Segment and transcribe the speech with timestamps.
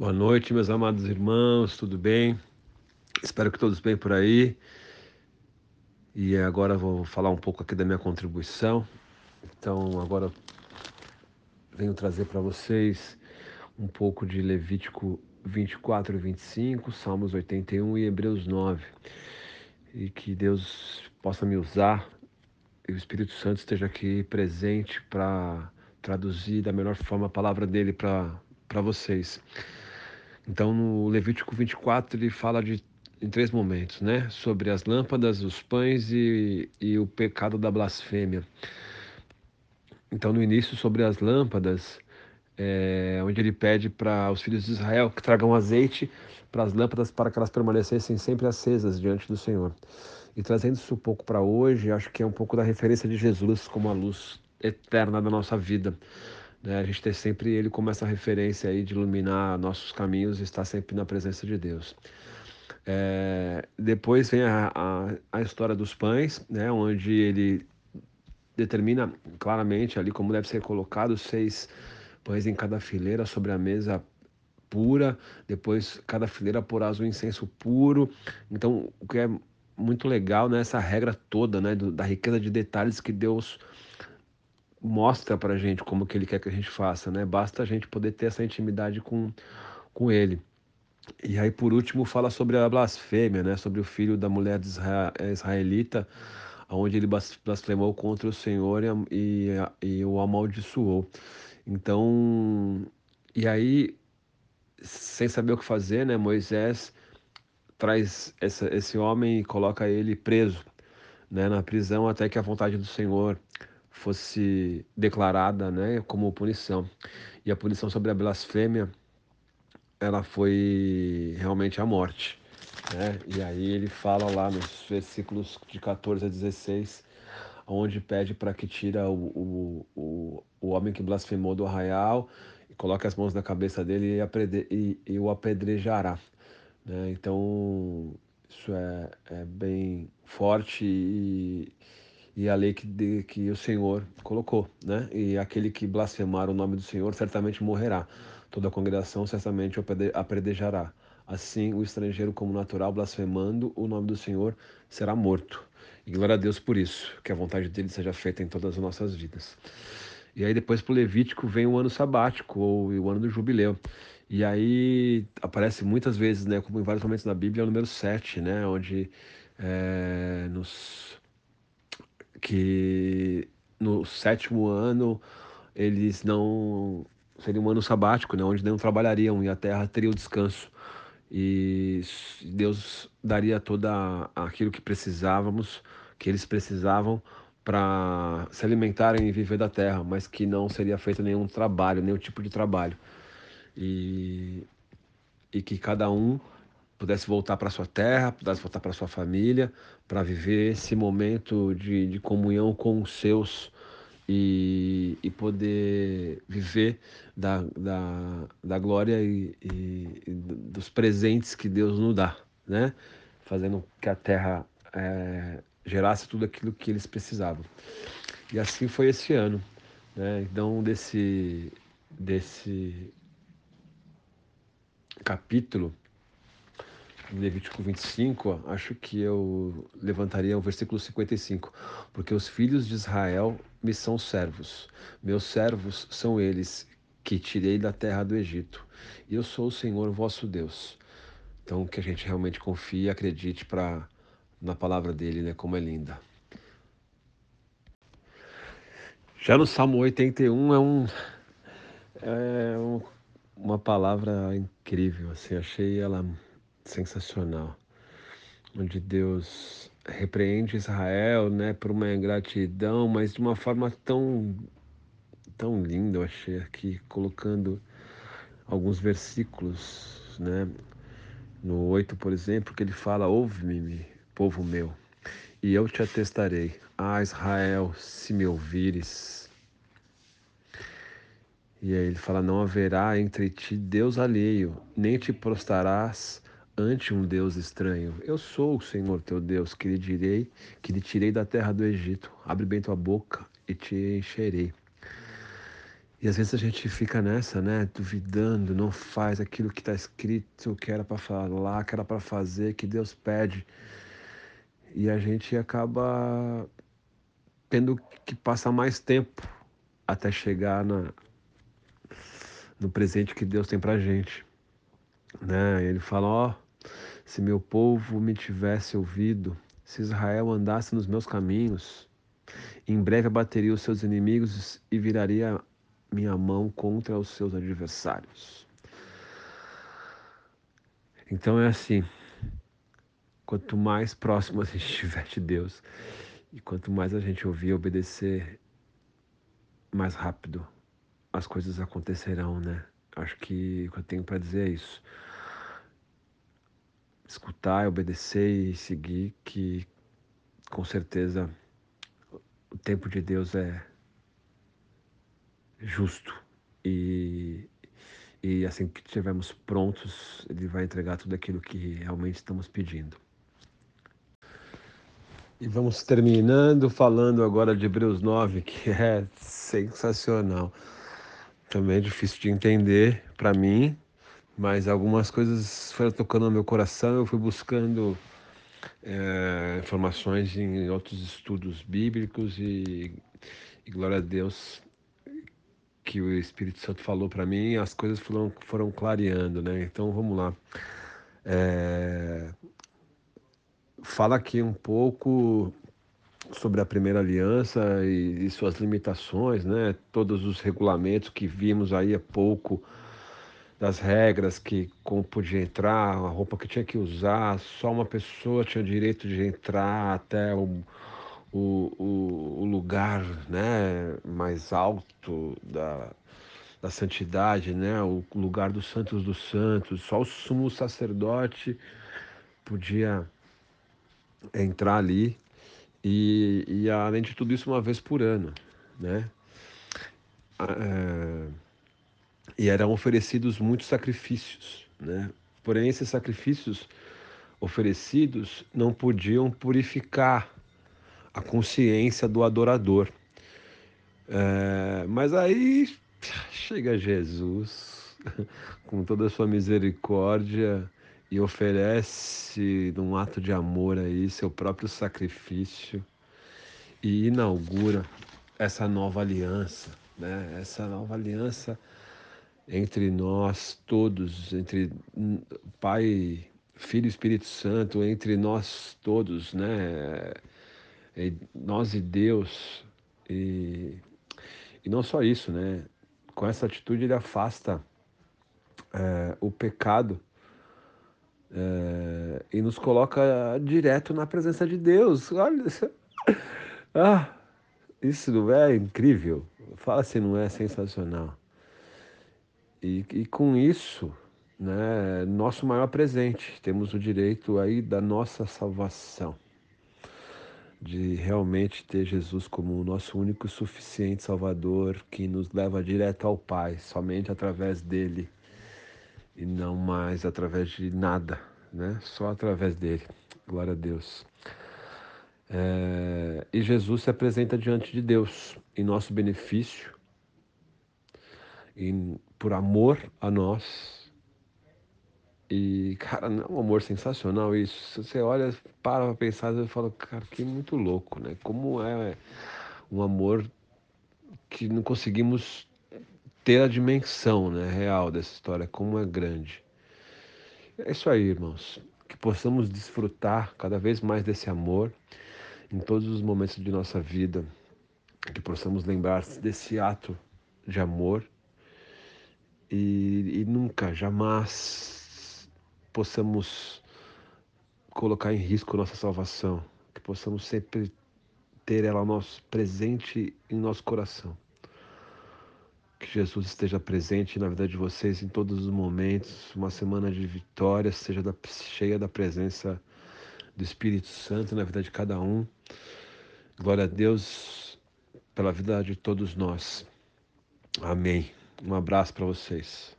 [0.00, 2.40] Boa noite, meus amados irmãos, tudo bem?
[3.22, 4.56] Espero que todos bem por aí.
[6.14, 8.88] E agora vou falar um pouco aqui da minha contribuição.
[9.44, 10.32] Então, agora
[11.76, 13.18] venho trazer para vocês
[13.78, 18.82] um pouco de Levítico 24 e 25, Salmos 81 e Hebreus 9.
[19.92, 22.08] E que Deus possa me usar
[22.88, 25.70] e o Espírito Santo esteja aqui presente para
[26.00, 28.40] traduzir da melhor forma a palavra dele para
[28.82, 29.42] vocês.
[30.50, 32.82] Então, no Levítico 24, ele fala de,
[33.22, 34.28] em três momentos, né?
[34.30, 38.42] Sobre as lâmpadas, os pães e, e o pecado da blasfêmia.
[40.10, 42.00] Então, no início, sobre as lâmpadas,
[42.58, 46.10] é, onde ele pede para os filhos de Israel que tragam azeite
[46.50, 49.72] para as lâmpadas para que elas permanecessem sempre acesas diante do Senhor.
[50.36, 53.16] E trazendo isso um pouco para hoje, acho que é um pouco da referência de
[53.16, 55.96] Jesus como a luz eterna da nossa vida.
[56.62, 56.78] Né?
[56.78, 60.64] A gente ter sempre ele como essa referência aí de iluminar nossos caminhos e estar
[60.64, 61.96] sempre na presença de Deus.
[62.86, 66.70] É, depois vem a, a, a, história dos pães, né?
[66.70, 67.66] onde ele
[68.56, 71.68] determina claramente ali como deve ser colocado seis
[72.24, 74.02] pães em cada fileira sobre a mesa
[74.68, 78.10] pura, depois cada fileira porás um incenso puro.
[78.50, 79.28] Então, o que é
[79.76, 80.60] muito legal, né?
[80.60, 81.74] Essa regra toda, né?
[81.74, 83.58] da riqueza de detalhes que Deus
[84.80, 87.24] mostra para gente como que ele quer que a gente faça, né?
[87.24, 89.30] Basta a gente poder ter essa intimidade com,
[89.92, 90.40] com ele.
[91.22, 93.56] E aí, por último, fala sobre a blasfêmia, né?
[93.56, 94.60] Sobre o filho da mulher
[95.18, 96.06] eh, israelita,
[96.68, 99.48] onde ele blasfemou contra o Senhor e, e,
[99.82, 101.08] e o amaldiçoou.
[101.66, 102.86] Então,
[103.34, 103.96] e aí,
[104.80, 106.16] sem saber o que fazer, né?
[106.16, 106.92] Moisés
[107.76, 110.64] traz essa, esse homem e coloca ele preso,
[111.30, 111.48] né?
[111.48, 113.38] Na prisão até que a vontade do Senhor
[113.90, 116.88] fosse declarada né, como punição.
[117.44, 118.90] E a punição sobre a blasfêmia,
[119.98, 122.40] ela foi realmente a morte.
[122.94, 123.18] Né?
[123.26, 127.04] E aí ele fala lá nos versículos de 14 a 16,
[127.66, 132.28] onde pede para que tira o, o, o, o homem que blasfemou do arraial
[132.68, 136.18] e coloque as mãos na cabeça dele e, e, e o apedrejará.
[136.84, 137.10] Né?
[137.10, 138.14] Então,
[138.48, 141.72] isso é, é bem forte e,
[142.40, 145.06] e a lei que, de, que o Senhor colocou, né?
[145.12, 148.08] E aquele que blasfemar o nome do Senhor certamente morrerá.
[148.50, 149.84] Toda a congregação certamente o
[150.14, 150.90] apredejará.
[151.26, 154.56] Assim, o estrangeiro como natural, blasfemando o nome do Senhor,
[154.88, 155.62] será morto.
[156.06, 158.78] E glória a Deus por isso, que a vontade dele seja feita em todas as
[158.78, 159.54] nossas vidas.
[160.34, 163.78] E aí depois para o Levítico vem o ano sabático, ou o ano do jubileu.
[164.30, 167.84] E aí aparece muitas vezes, né, como em vários momentos na Bíblia, é o número
[167.84, 169.10] 7, né, onde
[169.58, 171.19] é, nos
[172.40, 175.20] que no sétimo ano
[175.74, 177.06] eles não
[177.38, 180.70] seria um ano sabático, né, onde não trabalhariam e a terra teria o descanso
[181.30, 182.02] e
[182.42, 185.80] Deus daria toda aquilo que precisávamos,
[186.18, 187.22] que eles precisavam
[187.64, 192.18] para se alimentarem e viver da terra, mas que não seria feito nenhum trabalho, nenhum
[192.18, 192.96] tipo de trabalho.
[193.76, 194.64] E,
[195.52, 196.40] e que cada um
[197.00, 199.72] pudesse voltar para sua terra, pudesse voltar para sua família,
[200.06, 203.72] para viver esse momento de, de comunhão com os seus
[204.28, 207.00] e, e poder viver
[207.34, 212.36] da, da, da glória e, e, e, dos presentes que Deus nos dá,
[212.68, 212.92] né?
[213.46, 217.64] Fazendo que a terra é, gerasse tudo aquilo que eles precisavam.
[218.52, 219.60] E assim foi esse ano,
[220.14, 220.42] né?
[220.42, 221.72] Então desse
[222.10, 223.10] desse
[225.24, 225.94] capítulo
[227.32, 231.72] Levítico 25, acho que eu levantaria o versículo 55,
[232.12, 234.88] porque os filhos de Israel me são servos,
[235.22, 236.88] meus servos são eles
[237.22, 238.84] que tirei da terra do Egito,
[239.28, 240.98] e eu sou o Senhor vosso Deus.
[241.64, 244.08] Então que a gente realmente confie e acredite para
[244.60, 246.18] na palavra dele, né, como é linda.
[249.38, 251.06] Já no Salmo 81 é um
[252.22, 253.00] é um,
[253.56, 256.26] uma palavra incrível, assim, achei ela
[256.90, 257.76] sensacional,
[258.76, 264.56] onde Deus repreende Israel, né, por uma ingratidão, mas de uma forma tão
[265.56, 267.80] tão linda, eu achei aqui colocando
[268.66, 270.66] alguns versículos, né,
[271.62, 274.92] no 8, por exemplo, que ele fala: "Ouve-me, povo meu,
[275.62, 276.80] e eu te atestarei.
[276.96, 279.50] Ah, Israel, se me ouvires,
[281.82, 286.42] e aí ele fala: Não haverá entre ti Deus alheio, nem te prostrarás
[286.80, 288.14] ante um Deus estranho.
[288.24, 290.50] Eu sou o Senhor teu Deus, que lhe direi,
[290.82, 292.32] que lhe tirei da terra do Egito.
[292.44, 294.72] Abre bem tua boca e te encherei.
[296.22, 297.88] E às vezes a gente fica nessa, né?
[297.94, 302.74] Duvidando, não faz aquilo que está escrito, que era para falar, que era para fazer,
[302.74, 303.66] que Deus pede.
[304.94, 306.68] E a gente acaba
[307.70, 309.48] tendo que passar mais tempo
[310.06, 311.12] até chegar na,
[312.78, 314.44] no presente que Deus tem pra gente.
[315.40, 315.84] Né?
[315.84, 316.54] Ele fala: Ó,
[317.24, 322.08] se meu povo me tivesse ouvido, se Israel andasse nos meus caminhos,
[322.86, 325.60] em breve abateria os seus inimigos e viraria
[326.12, 328.66] minha mão contra os seus adversários.
[331.30, 332.04] Então é assim,
[333.46, 335.82] quanto mais próximo a gente estiver de Deus
[336.52, 338.58] e quanto mais a gente ouvir e obedecer,
[339.92, 340.66] mais rápido
[341.32, 342.84] as coisas acontecerão, né?
[343.16, 345.02] Acho que o que eu tenho para dizer é isso.
[347.30, 349.86] Escutar, obedecer e seguir, que
[350.68, 351.48] com certeza
[352.68, 353.86] o tempo de Deus é
[355.78, 356.34] justo
[356.84, 357.68] e,
[358.42, 363.16] e assim que estivermos prontos, Ele vai entregar tudo aquilo que realmente estamos pedindo.
[365.60, 370.72] E vamos terminando falando agora de Hebreus 9, que é sensacional.
[371.68, 373.96] Também é difícil de entender para mim,
[374.56, 377.16] mas algumas coisas foram tocando no meu coração.
[377.16, 378.16] Eu fui buscando
[379.02, 383.12] é, informações em outros estudos bíblicos e,
[383.86, 384.82] e glória a Deus
[386.10, 389.82] que o Espírito Santo falou para mim, as coisas foram, foram clareando, né?
[389.84, 390.52] Então vamos lá.
[391.44, 392.48] É...
[394.02, 395.72] Fala aqui um pouco
[396.52, 399.94] sobre a primeira aliança e, e, suas limitações, né?
[400.10, 402.82] Todos os regulamentos que vimos aí há pouco,
[403.80, 408.64] das regras que como podia entrar, a roupa que tinha que usar, só uma pessoa
[408.64, 410.82] tinha direito de entrar até o
[411.52, 416.10] o, o, o lugar né, mais alto da,
[416.80, 420.02] da santidade, né, o lugar dos santos dos santos.
[420.02, 421.76] Só o sumo sacerdote
[422.64, 423.26] podia
[424.54, 425.36] entrar ali
[426.02, 428.52] e, e além de tudo isso uma vez por ano,
[428.98, 429.28] né?
[430.60, 431.69] É,
[432.60, 435.30] e eram oferecidos muitos sacrifícios, né?
[435.64, 436.86] Porém esses sacrifícios
[437.58, 440.46] oferecidos não podiam purificar
[441.32, 443.08] a consciência do adorador.
[444.28, 445.88] É, mas aí
[446.52, 448.14] chega Jesus
[448.84, 450.84] com toda a sua misericórdia
[451.30, 456.04] e oferece num ato de amor aí seu próprio sacrifício
[457.02, 458.04] e inaugura
[458.58, 460.58] essa nova aliança, né?
[460.60, 461.78] Essa nova aliança
[462.68, 464.92] entre nós todos, entre
[465.80, 470.32] Pai, Filho e Espírito Santo, entre nós todos, né?
[471.16, 472.84] é nós e Deus.
[473.28, 473.96] E,
[474.84, 475.84] e não só isso, né?
[476.34, 477.82] Com essa atitude ele afasta
[478.92, 480.20] é, o pecado
[481.52, 485.30] é, e nos coloca direto na presença de Deus.
[485.32, 485.64] Olha,
[486.94, 487.28] ah,
[488.02, 489.46] isso não é incrível?
[489.76, 491.39] Fala se não é sensacional.
[492.82, 494.12] E, e com isso,
[494.58, 499.36] né, nosso maior presente, temos o direito aí da nossa salvação
[500.80, 506.26] de realmente ter Jesus como o nosso único e suficiente Salvador que nos leva direto
[506.26, 508.30] ao Pai, somente através dele
[509.36, 511.38] e não mais através de nada,
[511.72, 511.98] né?
[512.00, 513.02] Só através dele.
[513.46, 514.24] Glória a Deus.
[515.50, 516.46] É...
[516.52, 519.92] e Jesus se apresenta diante de Deus em nosso benefício,
[521.80, 524.10] e por amor a nós,
[525.50, 528.02] e, cara, não é um amor sensacional isso.
[528.02, 531.36] Você olha, para pra pensar e fala, cara, que muito louco, né?
[531.42, 532.16] Como é
[532.92, 533.50] um amor
[534.50, 535.66] que não conseguimos
[536.44, 539.64] ter a dimensão né, real dessa história, como é grande.
[540.78, 541.80] É isso aí, irmãos.
[542.06, 544.92] Que possamos desfrutar cada vez mais desse amor
[545.72, 547.44] em todos os momentos de nossa vida.
[548.34, 550.16] Que possamos lembrar desse ato
[550.66, 551.24] de amor
[552.70, 555.48] e, e nunca, jamais
[555.92, 556.82] possamos
[557.90, 559.62] colocar em risco nossa salvação,
[559.92, 560.92] que possamos sempre
[561.66, 564.36] ter ela nosso presente em nosso coração.
[565.98, 569.54] Que Jesus esteja presente na vida de vocês em todos os momentos.
[569.54, 572.80] Uma semana de vitória seja da, cheia da presença
[573.54, 575.46] do Espírito Santo na vida de cada um.
[576.58, 577.78] Glória a Deus
[578.34, 579.86] pela vida de todos nós.
[580.80, 581.39] Amém.
[581.62, 582.96] Um abraço para vocês.